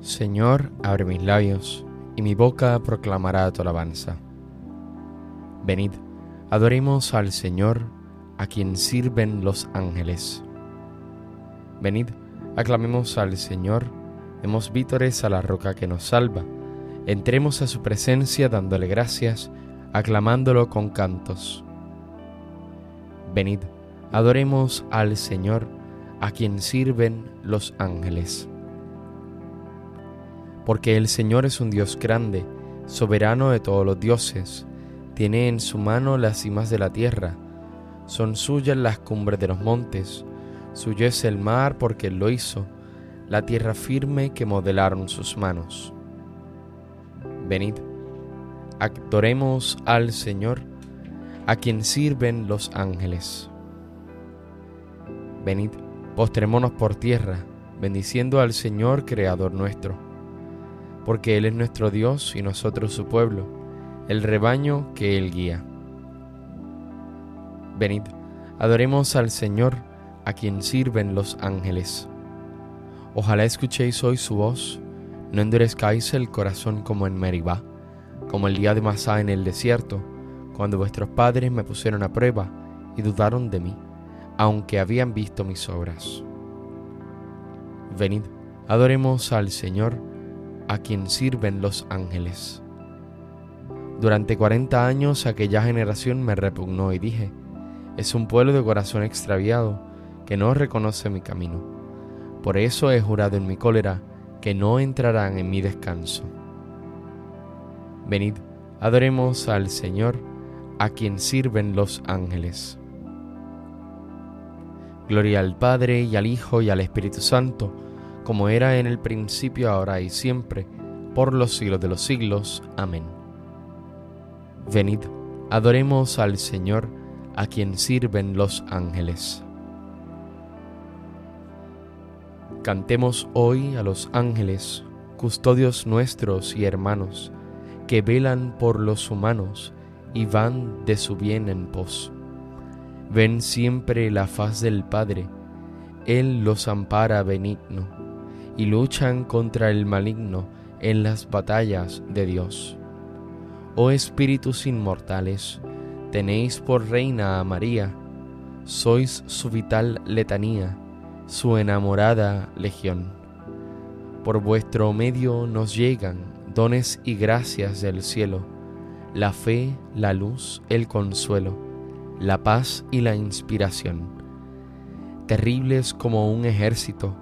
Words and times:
Señor, 0.00 0.70
abre 0.84 1.04
mis 1.04 1.20
labios, 1.20 1.84
y 2.14 2.22
mi 2.22 2.36
boca 2.36 2.78
proclamará 2.78 3.50
tu 3.52 3.62
alabanza. 3.62 4.16
Venid, 5.64 5.90
adoremos 6.50 7.14
al 7.14 7.32
Señor, 7.32 7.82
a 8.38 8.46
quien 8.46 8.76
sirven 8.76 9.44
los 9.44 9.68
ángeles. 9.74 10.44
Venid, 11.80 12.10
aclamemos 12.56 13.18
al 13.18 13.36
Señor, 13.36 13.86
demos 14.40 14.72
vítores 14.72 15.24
a 15.24 15.30
la 15.30 15.42
roca 15.42 15.74
que 15.74 15.88
nos 15.88 16.04
salva, 16.04 16.44
entremos 17.06 17.60
a 17.60 17.66
su 17.66 17.82
presencia 17.82 18.48
dándole 18.48 18.86
gracias, 18.86 19.50
aclamándolo 19.92 20.70
con 20.70 20.90
cantos. 20.90 21.64
Venid, 23.34 23.60
adoremos 24.12 24.84
al 24.92 25.16
Señor, 25.16 25.66
a 26.20 26.30
quien 26.30 26.60
sirven 26.60 27.28
los 27.42 27.74
ángeles 27.78 28.48
porque 30.68 30.98
el 30.98 31.08
Señor 31.08 31.46
es 31.46 31.62
un 31.62 31.70
Dios 31.70 31.98
grande, 31.98 32.44
soberano 32.84 33.48
de 33.48 33.58
todos 33.58 33.86
los 33.86 33.98
dioses, 33.98 34.66
tiene 35.14 35.48
en 35.48 35.60
su 35.60 35.78
mano 35.78 36.18
las 36.18 36.42
cimas 36.42 36.68
de 36.68 36.78
la 36.78 36.92
tierra, 36.92 37.34
son 38.04 38.36
suyas 38.36 38.76
las 38.76 38.98
cumbres 38.98 39.40
de 39.40 39.48
los 39.48 39.58
montes, 39.58 40.26
suyo 40.74 41.06
es 41.06 41.24
el 41.24 41.38
mar 41.38 41.78
porque 41.78 42.08
Él 42.08 42.18
lo 42.18 42.28
hizo, 42.28 42.66
la 43.30 43.46
tierra 43.46 43.72
firme 43.72 44.34
que 44.34 44.44
modelaron 44.44 45.08
sus 45.08 45.38
manos. 45.38 45.94
Venid, 47.48 47.76
adoremos 48.78 49.78
al 49.86 50.12
Señor, 50.12 50.60
a 51.46 51.56
quien 51.56 51.82
sirven 51.82 52.46
los 52.46 52.70
ángeles. 52.74 53.48
Venid, 55.46 55.70
postrémonos 56.14 56.72
por 56.72 56.94
tierra, 56.94 57.38
bendiciendo 57.80 58.38
al 58.38 58.52
Señor, 58.52 59.06
Creador 59.06 59.54
nuestro 59.54 60.07
porque 61.08 61.38
Él 61.38 61.46
es 61.46 61.54
nuestro 61.54 61.90
Dios 61.90 62.36
y 62.36 62.42
nosotros 62.42 62.92
su 62.92 63.06
pueblo, 63.06 63.46
el 64.08 64.22
rebaño 64.22 64.92
que 64.94 65.16
Él 65.16 65.30
guía. 65.30 65.64
Venid, 67.78 68.02
adoremos 68.58 69.16
al 69.16 69.30
Señor, 69.30 69.76
a 70.26 70.34
quien 70.34 70.62
sirven 70.62 71.14
los 71.14 71.38
ángeles. 71.40 72.06
Ojalá 73.14 73.44
escuchéis 73.44 74.04
hoy 74.04 74.18
su 74.18 74.36
voz, 74.36 74.80
no 75.32 75.40
endurezcáis 75.40 76.12
el 76.12 76.28
corazón 76.28 76.82
como 76.82 77.06
en 77.06 77.18
Meribá, 77.18 77.62
como 78.30 78.46
el 78.46 78.56
día 78.56 78.74
de 78.74 78.82
Masá 78.82 79.22
en 79.22 79.30
el 79.30 79.44
desierto, 79.44 80.02
cuando 80.54 80.76
vuestros 80.76 81.08
padres 81.08 81.50
me 81.50 81.64
pusieron 81.64 82.02
a 82.02 82.12
prueba 82.12 82.50
y 82.98 83.00
dudaron 83.00 83.48
de 83.48 83.60
mí, 83.60 83.74
aunque 84.36 84.78
habían 84.78 85.14
visto 85.14 85.42
mis 85.42 85.70
obras. 85.70 86.22
Venid, 87.96 88.24
adoremos 88.68 89.32
al 89.32 89.50
Señor, 89.50 90.06
a 90.68 90.78
quien 90.78 91.08
sirven 91.08 91.60
los 91.60 91.86
ángeles. 91.90 92.62
Durante 94.00 94.36
cuarenta 94.36 94.86
años 94.86 95.26
aquella 95.26 95.62
generación 95.62 96.22
me 96.22 96.34
repugnó 96.34 96.92
y 96.92 96.98
dije, 96.98 97.32
es 97.96 98.14
un 98.14 98.28
pueblo 98.28 98.52
de 98.52 98.62
corazón 98.62 99.02
extraviado 99.02 99.80
que 100.24 100.36
no 100.36 100.54
reconoce 100.54 101.10
mi 101.10 101.20
camino. 101.20 101.60
Por 102.42 102.56
eso 102.58 102.92
he 102.92 103.00
jurado 103.00 103.36
en 103.36 103.46
mi 103.46 103.56
cólera 103.56 104.00
que 104.40 104.54
no 104.54 104.78
entrarán 104.78 105.38
en 105.38 105.50
mi 105.50 105.60
descanso. 105.60 106.22
Venid, 108.06 108.34
adoremos 108.80 109.48
al 109.48 109.68
Señor, 109.68 110.16
a 110.78 110.90
quien 110.90 111.18
sirven 111.18 111.74
los 111.74 112.02
ángeles. 112.06 112.78
Gloria 115.08 115.40
al 115.40 115.56
Padre 115.56 116.02
y 116.02 116.14
al 116.14 116.26
Hijo 116.26 116.62
y 116.62 116.70
al 116.70 116.80
Espíritu 116.80 117.20
Santo, 117.20 117.72
como 118.28 118.50
era 118.50 118.78
en 118.78 118.86
el 118.86 118.98
principio, 118.98 119.70
ahora 119.70 120.02
y 120.02 120.10
siempre, 120.10 120.66
por 121.14 121.32
los 121.32 121.56
siglos 121.56 121.80
de 121.80 121.88
los 121.88 122.02
siglos. 122.02 122.62
Amén. 122.76 123.04
Venid, 124.70 125.00
adoremos 125.48 126.18
al 126.18 126.36
Señor, 126.36 126.90
a 127.36 127.46
quien 127.46 127.78
sirven 127.78 128.36
los 128.36 128.62
ángeles. 128.68 129.42
Cantemos 132.62 133.26
hoy 133.32 133.76
a 133.76 133.82
los 133.82 134.10
ángeles, 134.12 134.84
custodios 135.16 135.86
nuestros 135.86 136.54
y 136.54 136.66
hermanos, 136.66 137.32
que 137.86 138.02
velan 138.02 138.58
por 138.58 138.78
los 138.78 139.10
humanos 139.10 139.72
y 140.12 140.26
van 140.26 140.84
de 140.84 140.98
su 140.98 141.16
bien 141.16 141.48
en 141.48 141.68
pos. 141.68 142.12
Ven 143.08 143.40
siempre 143.40 144.10
la 144.10 144.26
faz 144.26 144.60
del 144.60 144.84
Padre, 144.84 145.26
Él 146.04 146.44
los 146.44 146.68
ampara 146.68 147.22
benigno 147.22 148.06
y 148.58 148.66
luchan 148.66 149.24
contra 149.24 149.70
el 149.70 149.86
maligno 149.86 150.46
en 150.80 151.02
las 151.02 151.30
batallas 151.30 152.02
de 152.10 152.26
Dios. 152.26 152.76
Oh 153.76 153.90
espíritus 153.90 154.66
inmortales, 154.66 155.60
tenéis 156.10 156.60
por 156.60 156.90
reina 156.90 157.40
a 157.40 157.44
María, 157.44 157.94
sois 158.64 159.22
su 159.26 159.48
vital 159.48 160.02
letanía, 160.04 160.76
su 161.26 161.56
enamorada 161.56 162.50
legión. 162.56 163.12
Por 164.24 164.42
vuestro 164.42 164.92
medio 164.92 165.46
nos 165.46 165.74
llegan 165.74 166.18
dones 166.52 167.00
y 167.04 167.14
gracias 167.14 167.80
del 167.80 168.02
cielo, 168.02 168.40
la 169.14 169.32
fe, 169.32 169.76
la 169.94 170.12
luz, 170.12 170.62
el 170.68 170.88
consuelo, 170.88 171.56
la 172.20 172.42
paz 172.42 172.84
y 172.90 173.02
la 173.02 173.14
inspiración. 173.14 174.02
Terribles 175.28 175.94
como 175.94 176.32
un 176.32 176.44
ejército, 176.44 177.14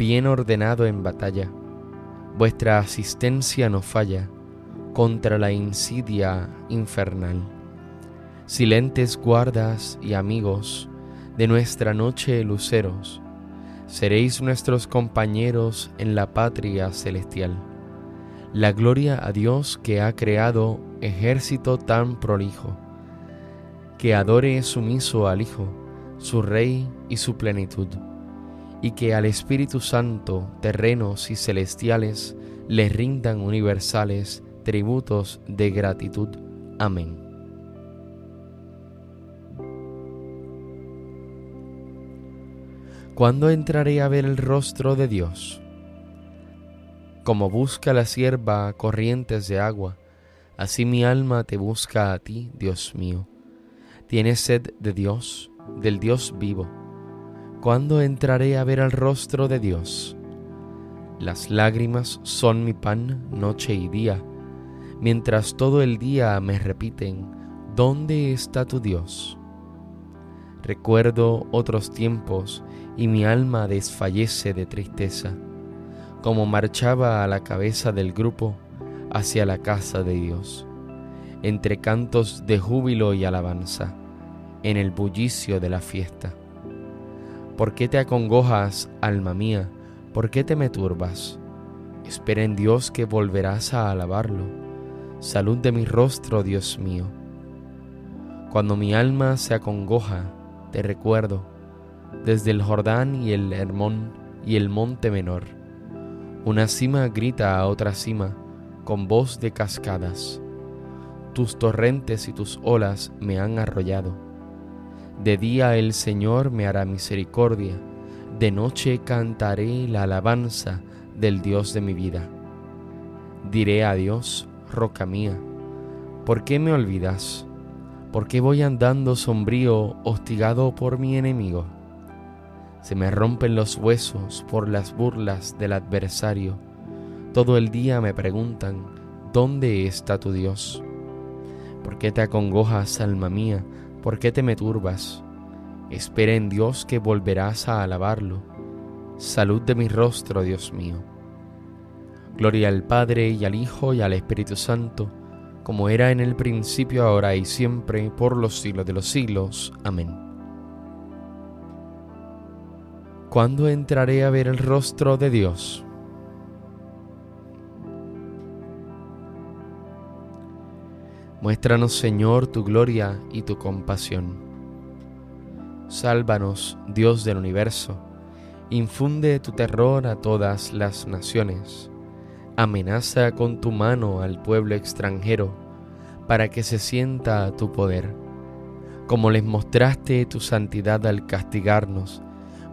bien 0.00 0.26
ordenado 0.26 0.86
en 0.86 1.02
batalla. 1.02 1.50
Vuestra 2.38 2.78
asistencia 2.78 3.68
no 3.68 3.82
falla 3.82 4.30
contra 4.94 5.36
la 5.36 5.52
insidia 5.52 6.48
infernal. 6.70 7.42
Silentes 8.46 9.18
guardas 9.18 9.98
y 10.00 10.14
amigos 10.14 10.88
de 11.36 11.46
nuestra 11.46 11.92
noche 11.92 12.42
luceros, 12.44 13.20
seréis 13.88 14.40
nuestros 14.40 14.86
compañeros 14.86 15.90
en 15.98 16.14
la 16.14 16.32
patria 16.32 16.92
celestial. 16.92 17.62
La 18.54 18.72
gloria 18.72 19.20
a 19.22 19.32
Dios 19.32 19.78
que 19.82 20.00
ha 20.00 20.16
creado 20.16 20.80
ejército 21.02 21.76
tan 21.76 22.18
prolijo, 22.18 22.74
que 23.98 24.14
adore 24.14 24.62
sumiso 24.62 25.28
al 25.28 25.42
Hijo, 25.42 25.68
su 26.16 26.40
Rey 26.40 26.88
y 27.10 27.18
su 27.18 27.36
plenitud 27.36 27.88
y 28.82 28.92
que 28.92 29.14
al 29.14 29.26
Espíritu 29.26 29.80
Santo, 29.80 30.50
terrenos 30.60 31.30
y 31.30 31.36
celestiales, 31.36 32.36
le 32.68 32.88
rindan 32.88 33.40
universales 33.40 34.42
tributos 34.62 35.40
de 35.46 35.70
gratitud. 35.70 36.28
Amén. 36.78 37.26
¿Cuándo 43.14 43.50
entraré 43.50 44.00
a 44.00 44.08
ver 44.08 44.24
el 44.24 44.38
rostro 44.38 44.96
de 44.96 45.08
Dios? 45.08 45.60
Como 47.22 47.50
busca 47.50 47.92
la 47.92 48.06
sierva 48.06 48.72
corrientes 48.72 49.46
de 49.46 49.60
agua, 49.60 49.98
así 50.56 50.86
mi 50.86 51.04
alma 51.04 51.44
te 51.44 51.58
busca 51.58 52.14
a 52.14 52.18
ti, 52.18 52.50
Dios 52.54 52.94
mío. 52.94 53.28
Tienes 54.06 54.40
sed 54.40 54.70
de 54.80 54.94
Dios, 54.94 55.50
del 55.82 56.00
Dios 56.00 56.34
vivo 56.38 56.79
¿Cuándo 57.60 58.00
entraré 58.00 58.56
a 58.56 58.64
ver 58.64 58.80
al 58.80 58.90
rostro 58.90 59.46
de 59.46 59.58
Dios? 59.60 60.16
Las 61.18 61.50
lágrimas 61.50 62.18
son 62.22 62.64
mi 62.64 62.72
pan 62.72 63.28
noche 63.30 63.74
y 63.74 63.88
día, 63.88 64.22
mientras 64.98 65.54
todo 65.58 65.82
el 65.82 65.98
día 65.98 66.40
me 66.40 66.58
repiten, 66.58 67.30
¿dónde 67.76 68.32
está 68.32 68.64
tu 68.64 68.80
Dios? 68.80 69.36
Recuerdo 70.62 71.46
otros 71.50 71.90
tiempos 71.90 72.64
y 72.96 73.08
mi 73.08 73.26
alma 73.26 73.68
desfallece 73.68 74.54
de 74.54 74.64
tristeza, 74.64 75.34
como 76.22 76.46
marchaba 76.46 77.22
a 77.22 77.26
la 77.26 77.40
cabeza 77.40 77.92
del 77.92 78.14
grupo 78.14 78.56
hacia 79.12 79.44
la 79.44 79.58
casa 79.58 80.02
de 80.02 80.14
Dios, 80.14 80.66
entre 81.42 81.76
cantos 81.76 82.46
de 82.46 82.58
júbilo 82.58 83.12
y 83.12 83.26
alabanza, 83.26 83.94
en 84.62 84.78
el 84.78 84.90
bullicio 84.90 85.60
de 85.60 85.68
la 85.68 85.80
fiesta 85.80 86.32
¿Por 87.60 87.74
qué 87.74 87.88
te 87.88 87.98
acongojas, 87.98 88.88
alma 89.02 89.34
mía? 89.34 89.68
¿Por 90.14 90.30
qué 90.30 90.44
te 90.44 90.56
me 90.56 90.70
turbas? 90.70 91.38
Espera 92.06 92.42
en 92.42 92.56
Dios 92.56 92.90
que 92.90 93.04
volverás 93.04 93.74
a 93.74 93.90
alabarlo. 93.90 94.46
Salud 95.18 95.58
de 95.58 95.70
mi 95.70 95.84
rostro, 95.84 96.42
Dios 96.42 96.78
mío. 96.78 97.04
Cuando 98.50 98.78
mi 98.78 98.94
alma 98.94 99.36
se 99.36 99.52
acongoja, 99.52 100.24
te 100.72 100.80
recuerdo, 100.80 101.42
desde 102.24 102.50
el 102.50 102.62
Jordán 102.62 103.16
y 103.16 103.32
el 103.32 103.52
Hermón 103.52 104.10
y 104.46 104.56
el 104.56 104.70
monte 104.70 105.10
menor. 105.10 105.44
Una 106.46 106.66
cima 106.66 107.08
grita 107.08 107.58
a 107.58 107.66
otra 107.66 107.92
cima 107.92 108.34
con 108.84 109.06
voz 109.06 109.38
de 109.38 109.50
cascadas. 109.50 110.40
Tus 111.34 111.58
torrentes 111.58 112.26
y 112.26 112.32
tus 112.32 112.58
olas 112.62 113.12
me 113.20 113.38
han 113.38 113.58
arrollado 113.58 114.29
de 115.22 115.36
día 115.36 115.76
el 115.76 115.92
Señor 115.92 116.50
me 116.50 116.66
hará 116.66 116.86
misericordia, 116.86 117.74
de 118.38 118.50
noche 118.50 119.00
cantaré 119.04 119.86
la 119.86 120.04
alabanza 120.04 120.80
del 121.14 121.42
Dios 121.42 121.74
de 121.74 121.82
mi 121.82 121.92
vida. 121.92 122.26
Diré 123.50 123.84
a 123.84 123.94
Dios, 123.94 124.48
roca 124.72 125.04
mía, 125.04 125.36
¿por 126.24 126.44
qué 126.44 126.58
me 126.58 126.72
olvidas? 126.72 127.44
¿Por 128.12 128.28
qué 128.28 128.40
voy 128.40 128.62
andando 128.62 129.14
sombrío, 129.14 129.96
hostigado 130.04 130.74
por 130.74 130.98
mi 130.98 131.18
enemigo? 131.18 131.66
Se 132.80 132.94
me 132.94 133.10
rompen 133.10 133.54
los 133.54 133.76
huesos 133.76 134.46
por 134.50 134.68
las 134.68 134.96
burlas 134.96 135.58
del 135.58 135.74
adversario. 135.74 136.56
Todo 137.34 137.58
el 137.58 137.68
día 137.68 138.00
me 138.00 138.14
preguntan, 138.14 138.86
¿dónde 139.34 139.86
está 139.86 140.18
tu 140.18 140.32
Dios? 140.32 140.82
¿Por 141.84 141.98
qué 141.98 142.10
te 142.10 142.22
acongojas, 142.22 143.00
alma 143.02 143.28
mía? 143.28 143.62
¿Por 144.02 144.18
qué 144.18 144.32
te 144.32 144.42
me 144.42 144.56
turbas? 144.56 145.22
Espera 145.90 146.32
en 146.32 146.48
Dios 146.48 146.86
que 146.86 146.98
volverás 146.98 147.68
a 147.68 147.82
alabarlo. 147.82 148.42
Salud 149.18 149.60
de 149.62 149.74
mi 149.74 149.88
rostro, 149.88 150.42
Dios 150.42 150.72
mío. 150.72 150.96
Gloria 152.36 152.68
al 152.68 152.84
Padre 152.84 153.28
y 153.28 153.44
al 153.44 153.54
Hijo 153.54 153.92
y 153.92 154.00
al 154.00 154.14
Espíritu 154.14 154.56
Santo, 154.56 155.10
como 155.62 155.90
era 155.90 156.10
en 156.10 156.20
el 156.20 156.34
principio, 156.34 157.04
ahora 157.04 157.34
y 157.34 157.44
siempre, 157.44 158.10
por 158.10 158.36
los 158.36 158.58
siglos 158.58 158.86
de 158.86 158.94
los 158.94 159.06
siglos. 159.06 159.74
Amén. 159.84 160.08
¿Cuándo 163.28 163.68
entraré 163.68 164.24
a 164.24 164.30
ver 164.30 164.48
el 164.48 164.56
rostro 164.56 165.18
de 165.18 165.28
Dios? 165.28 165.84
Muéstranos, 171.50 171.94
Señor, 171.94 172.46
tu 172.46 172.62
gloria 172.62 173.18
y 173.32 173.42
tu 173.42 173.58
compasión. 173.58 174.36
Sálvanos, 175.88 176.78
Dios 176.86 177.24
del 177.24 177.38
universo. 177.38 177.98
Infunde 178.70 179.40
tu 179.40 179.50
terror 179.50 180.06
a 180.06 180.14
todas 180.14 180.72
las 180.72 181.08
naciones. 181.08 181.90
Amenaza 182.56 183.32
con 183.32 183.60
tu 183.60 183.72
mano 183.72 184.20
al 184.22 184.40
pueblo 184.40 184.76
extranjero 184.76 185.52
para 186.28 186.50
que 186.50 186.62
se 186.62 186.78
sienta 186.78 187.50
tu 187.56 187.72
poder. 187.72 188.14
Como 189.08 189.32
les 189.32 189.42
mostraste 189.42 190.26
tu 190.26 190.38
santidad 190.38 191.04
al 191.04 191.26
castigarnos, 191.26 192.22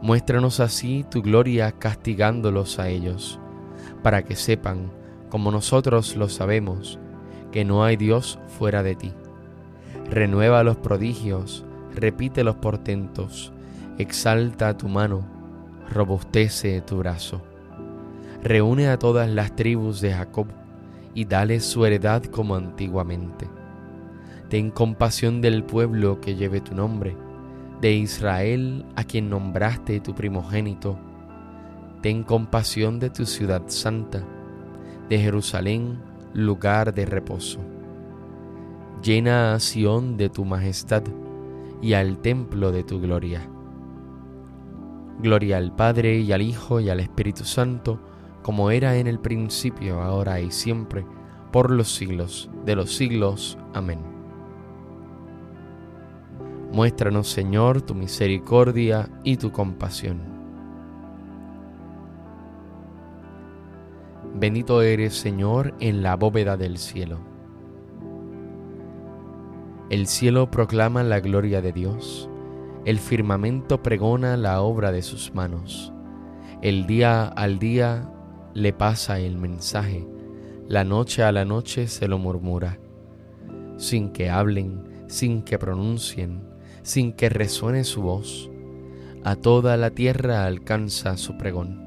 Muéstranos 0.04 0.60
así 0.60 1.04
tu 1.10 1.24
gloria 1.24 1.72
castigándolos 1.72 2.78
a 2.78 2.90
ellos, 2.90 3.40
para 4.04 4.24
que 4.24 4.36
sepan, 4.36 4.92
como 5.32 5.50
nosotros 5.50 6.16
lo 6.16 6.30
sabemos, 6.30 7.00
que 7.58 7.66
no 7.66 7.84
hay 7.84 7.98
Dios 7.98 8.38
fuera 8.60 8.84
de 8.84 8.94
ti. 8.94 9.14
Renueva 10.12 10.62
los 10.62 10.78
prodigios, 10.78 11.66
repite 11.92 12.44
los 12.44 12.58
portentos, 12.58 13.52
exalta 13.98 14.78
tu 14.78 14.88
mano, 14.88 15.26
robustece 15.92 16.80
tu 16.82 16.98
brazo. 17.00 17.42
Reúne 18.44 18.90
a 18.90 19.00
todas 19.00 19.28
las 19.28 19.56
tribus 19.56 20.02
de 20.02 20.14
Jacob 20.14 20.46
y 21.16 21.26
dale 21.26 21.60
su 21.60 21.84
heredad 21.84 22.24
como 22.26 22.56
antiguamente. 22.56 23.48
Ten 24.50 24.70
compasión 24.70 25.42
del 25.42 25.64
pueblo 25.64 26.22
que 26.22 26.36
lleve 26.36 26.62
tu 26.62 26.76
nombre 26.76 27.18
de 27.82 27.92
Israel 27.92 28.86
a 28.96 29.04
quien 29.04 29.32
nombraste 29.32 30.00
tu 30.00 30.14
primogénito, 30.14 30.96
ten 32.04 32.22
compasión 32.22 33.00
de 33.00 33.10
tu 33.10 33.26
ciudad 33.26 33.64
santa, 33.66 34.22
de 35.10 35.18
Jerusalén, 35.18 35.98
lugar 36.38 36.94
de 36.94 37.08
reposo. 37.08 37.60
Llena 39.02 39.56
a 39.56 39.60
Sión 39.60 40.18
de 40.18 40.30
tu 40.30 40.46
majestad 40.46 41.02
y 41.82 41.94
al 41.94 42.20
templo 42.20 42.72
de 42.72 42.84
tu 42.84 43.02
gloria. 43.02 43.50
Gloria 45.20 45.58
al 45.58 45.76
Padre 45.76 46.20
y 46.20 46.32
al 46.32 46.44
Hijo 46.44 46.80
y 46.80 46.90
al 46.90 47.00
Espíritu 47.00 47.44
Santo, 47.44 48.00
como 48.44 48.70
era 48.70 48.98
en 48.98 49.08
el 49.08 49.20
principio, 49.20 50.00
ahora 50.00 50.40
y 50.40 50.52
siempre, 50.52 51.08
por 51.52 51.72
los 51.72 51.92
siglos 51.92 52.52
de 52.66 52.76
los 52.76 52.96
siglos. 52.96 53.58
Amén. 53.74 54.00
Muéstranos, 56.72 57.30
Señor, 57.30 57.82
tu 57.82 57.96
misericordia 57.96 59.10
y 59.24 59.38
tu 59.38 59.52
compasión. 59.52 60.37
Bendito 64.48 64.82
eres, 64.82 65.14
Señor, 65.14 65.74
en 65.82 66.02
la 66.02 66.16
bóveda 66.16 66.56
del 66.56 66.78
cielo. 66.78 67.20
El 69.90 70.08
cielo 70.08 70.50
proclama 70.50 71.04
la 71.04 71.20
gloria 71.20 71.62
de 71.62 71.74
Dios, 71.74 72.30
el 72.86 72.98
firmamento 72.98 73.84
pregona 73.84 74.38
la 74.38 74.62
obra 74.62 74.94
de 74.94 75.02
sus 75.02 75.36
manos. 75.36 75.92
El 76.62 76.88
día 76.88 77.26
al 77.26 77.60
día 77.60 78.10
le 78.54 78.72
pasa 78.72 79.20
el 79.20 79.36
mensaje, 79.36 80.08
la 80.66 80.86
noche 80.86 81.24
a 81.24 81.34
la 81.34 81.44
noche 81.44 81.90
se 81.90 82.08
lo 82.08 82.18
murmura, 82.18 82.80
sin 83.76 84.14
que 84.14 84.30
hablen, 84.30 85.04
sin 85.08 85.42
que 85.42 85.60
pronuncien, 85.60 86.42
sin 86.84 87.12
que 87.12 87.28
resuene 87.28 87.84
su 87.84 88.02
voz. 88.02 88.50
A 89.26 89.36
toda 89.36 89.76
la 89.76 89.90
tierra 89.90 90.46
alcanza 90.46 91.18
su 91.18 91.38
pregón, 91.38 91.87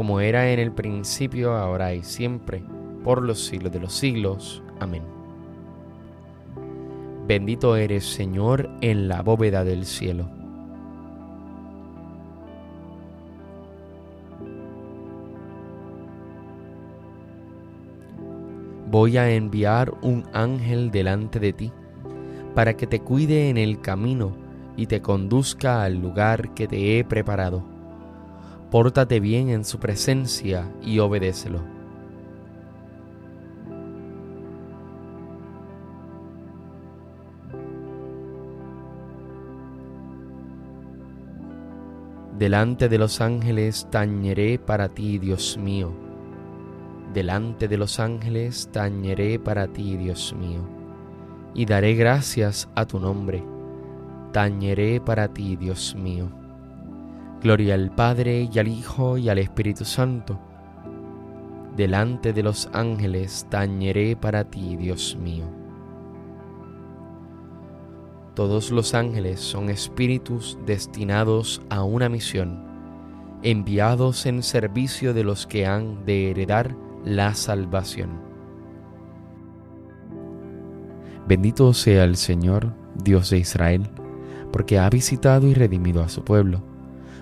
como 0.00 0.18
era 0.20 0.50
en 0.50 0.58
el 0.58 0.72
principio, 0.72 1.52
ahora 1.52 1.92
y 1.92 2.02
siempre, 2.02 2.62
por 3.04 3.20
los 3.20 3.44
siglos 3.44 3.70
de 3.70 3.80
los 3.80 3.92
siglos. 3.92 4.62
Amén. 4.78 5.02
Bendito 7.26 7.76
eres, 7.76 8.06
Señor, 8.06 8.70
en 8.80 9.08
la 9.08 9.20
bóveda 9.20 9.62
del 9.62 9.84
cielo. 9.84 10.26
Voy 18.90 19.18
a 19.18 19.30
enviar 19.30 19.92
un 20.00 20.24
ángel 20.32 20.90
delante 20.90 21.38
de 21.40 21.52
ti, 21.52 21.72
para 22.54 22.74
que 22.74 22.86
te 22.86 23.00
cuide 23.00 23.50
en 23.50 23.58
el 23.58 23.82
camino 23.82 24.32
y 24.78 24.86
te 24.86 25.02
conduzca 25.02 25.82
al 25.82 26.00
lugar 26.00 26.54
que 26.54 26.66
te 26.66 26.98
he 26.98 27.04
preparado. 27.04 27.69
Pórtate 28.70 29.20
bien 29.20 29.48
en 29.48 29.64
su 29.64 29.78
presencia 29.78 30.70
y 30.82 30.98
obedécelo. 30.98 31.60
Delante 42.38 42.88
de 42.88 42.96
los 42.96 43.20
ángeles 43.20 43.86
tañeré 43.90 44.58
para 44.58 44.88
ti, 44.88 45.18
Dios 45.18 45.58
mío. 45.58 45.92
Delante 47.12 47.68
de 47.68 47.76
los 47.76 48.00
ángeles 48.00 48.70
tañeré 48.72 49.38
para 49.38 49.66
ti, 49.66 49.96
Dios 49.96 50.34
mío. 50.38 50.60
Y 51.54 51.66
daré 51.66 51.94
gracias 51.94 52.68
a 52.74 52.86
tu 52.86 52.98
nombre 52.98 53.44
tañeré 54.32 55.00
para 55.00 55.28
ti, 55.28 55.56
Dios 55.56 55.94
mío. 55.94 56.39
Gloria 57.42 57.74
al 57.74 57.90
Padre 57.94 58.48
y 58.52 58.58
al 58.58 58.68
Hijo 58.68 59.16
y 59.16 59.28
al 59.28 59.38
Espíritu 59.38 59.84
Santo. 59.84 60.38
Delante 61.76 62.32
de 62.32 62.42
los 62.42 62.68
ángeles 62.72 63.46
tañeré 63.48 64.16
para 64.16 64.44
ti, 64.44 64.76
Dios 64.76 65.16
mío. 65.20 65.46
Todos 68.34 68.70
los 68.70 68.94
ángeles 68.94 69.40
son 69.40 69.70
espíritus 69.70 70.58
destinados 70.66 71.62
a 71.70 71.82
una 71.82 72.08
misión, 72.08 72.62
enviados 73.42 74.26
en 74.26 74.42
servicio 74.42 75.14
de 75.14 75.24
los 75.24 75.46
que 75.46 75.66
han 75.66 76.04
de 76.04 76.30
heredar 76.30 76.76
la 77.04 77.34
salvación. 77.34 78.20
Bendito 81.26 81.72
sea 81.72 82.04
el 82.04 82.16
Señor, 82.16 82.74
Dios 82.96 83.30
de 83.30 83.38
Israel 83.38 83.90
porque 84.50 84.78
ha 84.78 84.88
visitado 84.90 85.46
y 85.46 85.54
redimido 85.54 86.02
a 86.02 86.08
su 86.08 86.24
pueblo, 86.24 86.62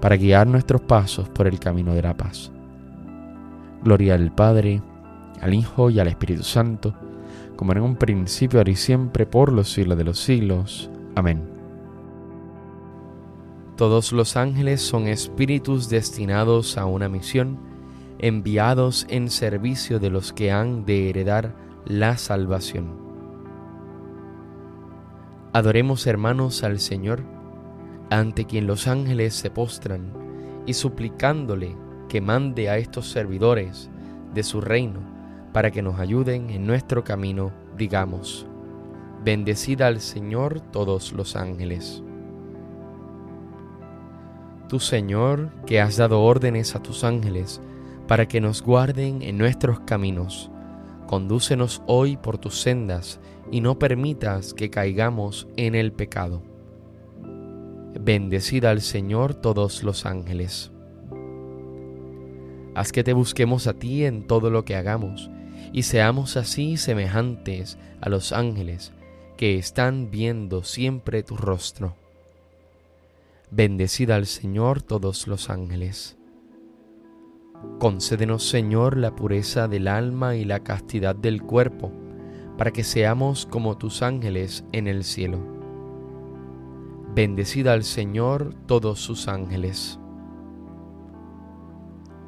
para 0.00 0.16
guiar 0.16 0.46
nuestros 0.46 0.80
pasos 0.82 1.28
por 1.28 1.46
el 1.46 1.58
camino 1.58 1.94
de 1.94 2.02
la 2.02 2.16
paz. 2.16 2.50
Gloria 3.82 4.14
al 4.14 4.34
Padre, 4.34 4.82
al 5.40 5.54
Hijo 5.54 5.90
y 5.90 6.00
al 6.00 6.08
Espíritu 6.08 6.42
Santo, 6.42 6.94
como 7.56 7.72
en 7.72 7.80
un 7.80 7.96
principio, 7.96 8.60
ahora 8.60 8.70
y 8.70 8.76
siempre, 8.76 9.26
por 9.26 9.52
los 9.52 9.72
siglos 9.72 9.96
de 9.96 10.04
los 10.04 10.18
siglos. 10.18 10.90
Amén. 11.14 11.42
Todos 13.76 14.12
los 14.12 14.36
ángeles 14.36 14.80
son 14.80 15.06
espíritus 15.06 15.88
destinados 15.88 16.78
a 16.78 16.86
una 16.86 17.08
misión, 17.08 17.58
enviados 18.18 19.06
en 19.10 19.28
servicio 19.28 19.98
de 19.98 20.10
los 20.10 20.32
que 20.32 20.50
han 20.50 20.86
de 20.86 21.10
heredar 21.10 21.54
la 21.84 22.16
salvación. 22.16 23.06
Adoremos 25.52 26.06
hermanos 26.06 26.62
al 26.64 26.80
Señor, 26.80 27.22
ante 28.10 28.44
quien 28.44 28.66
los 28.66 28.86
ángeles 28.86 29.34
se 29.34 29.50
postran, 29.50 30.12
y 30.66 30.74
suplicándole 30.74 31.76
que 32.08 32.20
mande 32.20 32.68
a 32.68 32.78
estos 32.78 33.08
servidores 33.10 33.90
de 34.34 34.42
su 34.42 34.60
reino 34.60 35.00
para 35.52 35.70
que 35.70 35.82
nos 35.82 35.98
ayuden 35.98 36.50
en 36.50 36.66
nuestro 36.66 37.02
camino, 37.02 37.52
digamos, 37.76 38.46
bendecida 39.24 39.86
al 39.86 40.00
Señor 40.00 40.60
todos 40.60 41.12
los 41.12 41.34
ángeles. 41.34 42.02
Tu 44.68 44.80
Señor, 44.80 45.50
que 45.64 45.80
has 45.80 45.96
dado 45.96 46.22
órdenes 46.22 46.74
a 46.74 46.82
tus 46.82 47.04
ángeles 47.04 47.60
para 48.06 48.26
que 48.26 48.40
nos 48.40 48.62
guarden 48.62 49.22
en 49.22 49.38
nuestros 49.38 49.80
caminos, 49.80 50.50
condúcenos 51.06 51.82
hoy 51.86 52.16
por 52.16 52.38
tus 52.38 52.60
sendas 52.60 53.20
y 53.50 53.60
no 53.60 53.78
permitas 53.78 54.52
que 54.54 54.70
caigamos 54.70 55.46
en 55.56 55.74
el 55.74 55.92
pecado. 55.92 56.42
Bendecida 57.98 58.70
al 58.70 58.82
Señor 58.82 59.34
todos 59.34 59.82
los 59.82 60.04
ángeles. 60.04 60.70
Haz 62.74 62.92
que 62.92 63.02
te 63.02 63.14
busquemos 63.14 63.66
a 63.66 63.74
ti 63.74 64.04
en 64.04 64.26
todo 64.26 64.50
lo 64.50 64.66
que 64.66 64.76
hagamos 64.76 65.30
y 65.72 65.84
seamos 65.84 66.36
así 66.36 66.76
semejantes 66.76 67.78
a 68.02 68.10
los 68.10 68.32
ángeles 68.32 68.92
que 69.38 69.56
están 69.56 70.10
viendo 70.10 70.62
siempre 70.62 71.22
tu 71.22 71.36
rostro. 71.36 71.96
Bendecida 73.50 74.16
al 74.16 74.26
Señor 74.26 74.82
todos 74.82 75.26
los 75.26 75.48
ángeles. 75.48 76.18
Concédenos, 77.78 78.46
Señor, 78.46 78.98
la 78.98 79.16
pureza 79.16 79.68
del 79.68 79.88
alma 79.88 80.36
y 80.36 80.44
la 80.44 80.60
castidad 80.60 81.16
del 81.16 81.42
cuerpo 81.42 81.92
para 82.58 82.72
que 82.72 82.84
seamos 82.84 83.46
como 83.46 83.78
tus 83.78 84.02
ángeles 84.02 84.64
en 84.72 84.86
el 84.86 85.02
cielo. 85.02 85.55
Bendecida 87.16 87.72
al 87.72 87.82
Señor 87.82 88.52
todos 88.66 89.00
sus 89.00 89.26
ángeles. 89.26 89.98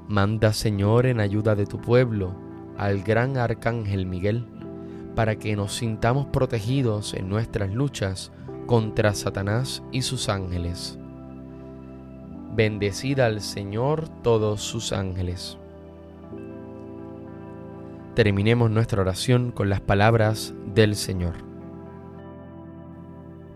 Manda, 0.09 0.55
Señor, 0.55 1.05
en 1.05 1.21
ayuda 1.21 1.55
de 1.55 1.67
tu 1.67 1.79
pueblo, 1.79 2.35
al 2.79 3.03
gran 3.03 3.37
arcángel 3.37 4.07
Miguel, 4.07 4.47
para 5.15 5.37
que 5.39 5.55
nos 5.57 5.75
sintamos 5.75 6.29
protegidos 6.29 7.13
en 7.13 7.29
nuestras 7.29 7.71
luchas 7.75 8.33
contra 8.67 9.13
Satanás 9.13 9.83
y 9.93 10.01
sus 10.01 10.31
ángeles. 10.31 10.99
Bendecida 12.57 13.27
al 13.27 13.43
Señor 13.43 14.09
todos 14.23 14.63
sus 14.63 14.95
ángeles. 14.95 15.59
Terminemos 18.15 18.71
nuestra 18.71 19.03
oración 19.03 19.53
con 19.53 19.69
las 19.69 19.83
palabras 19.83 20.55
del 20.75 20.97
Señor. 20.97 21.48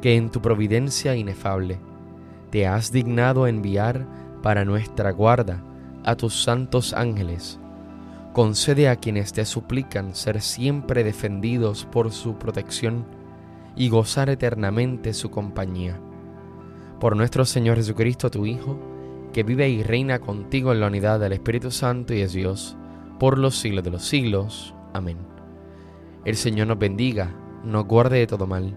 que 0.00 0.16
en 0.16 0.30
tu 0.30 0.40
providencia 0.40 1.16
inefable 1.16 1.78
te 2.50 2.66
has 2.66 2.92
dignado 2.92 3.46
enviar 3.46 4.06
para 4.42 4.64
nuestra 4.64 5.10
guarda 5.10 5.64
a 6.04 6.16
tus 6.16 6.42
santos 6.42 6.92
ángeles, 6.92 7.58
concede 8.32 8.88
a 8.88 8.96
quienes 8.96 9.32
te 9.32 9.44
suplican 9.44 10.14
ser 10.14 10.40
siempre 10.40 11.02
defendidos 11.02 11.84
por 11.84 12.12
su 12.12 12.36
protección 12.36 13.06
y 13.76 13.88
gozar 13.88 14.28
eternamente 14.28 15.14
su 15.14 15.30
compañía. 15.30 15.98
Por 17.00 17.16
nuestro 17.16 17.44
Señor 17.44 17.76
Jesucristo, 17.76 18.30
tu 18.30 18.46
Hijo, 18.46 18.78
que 19.32 19.42
vive 19.42 19.68
y 19.68 19.82
reina 19.82 20.20
contigo 20.20 20.72
en 20.72 20.80
la 20.80 20.86
unidad 20.86 21.18
del 21.18 21.32
Espíritu 21.32 21.70
Santo 21.70 22.14
y 22.14 22.20
es 22.20 22.32
Dios, 22.32 22.76
por 23.18 23.38
los 23.38 23.56
siglos 23.56 23.82
de 23.82 23.90
los 23.90 24.04
siglos. 24.04 24.74
Amén. 24.92 25.18
El 26.24 26.36
Señor 26.36 26.68
nos 26.68 26.78
bendiga 26.78 27.34
nos 27.64 27.86
guarde 27.86 28.18
de 28.18 28.26
todo 28.26 28.46
mal 28.46 28.76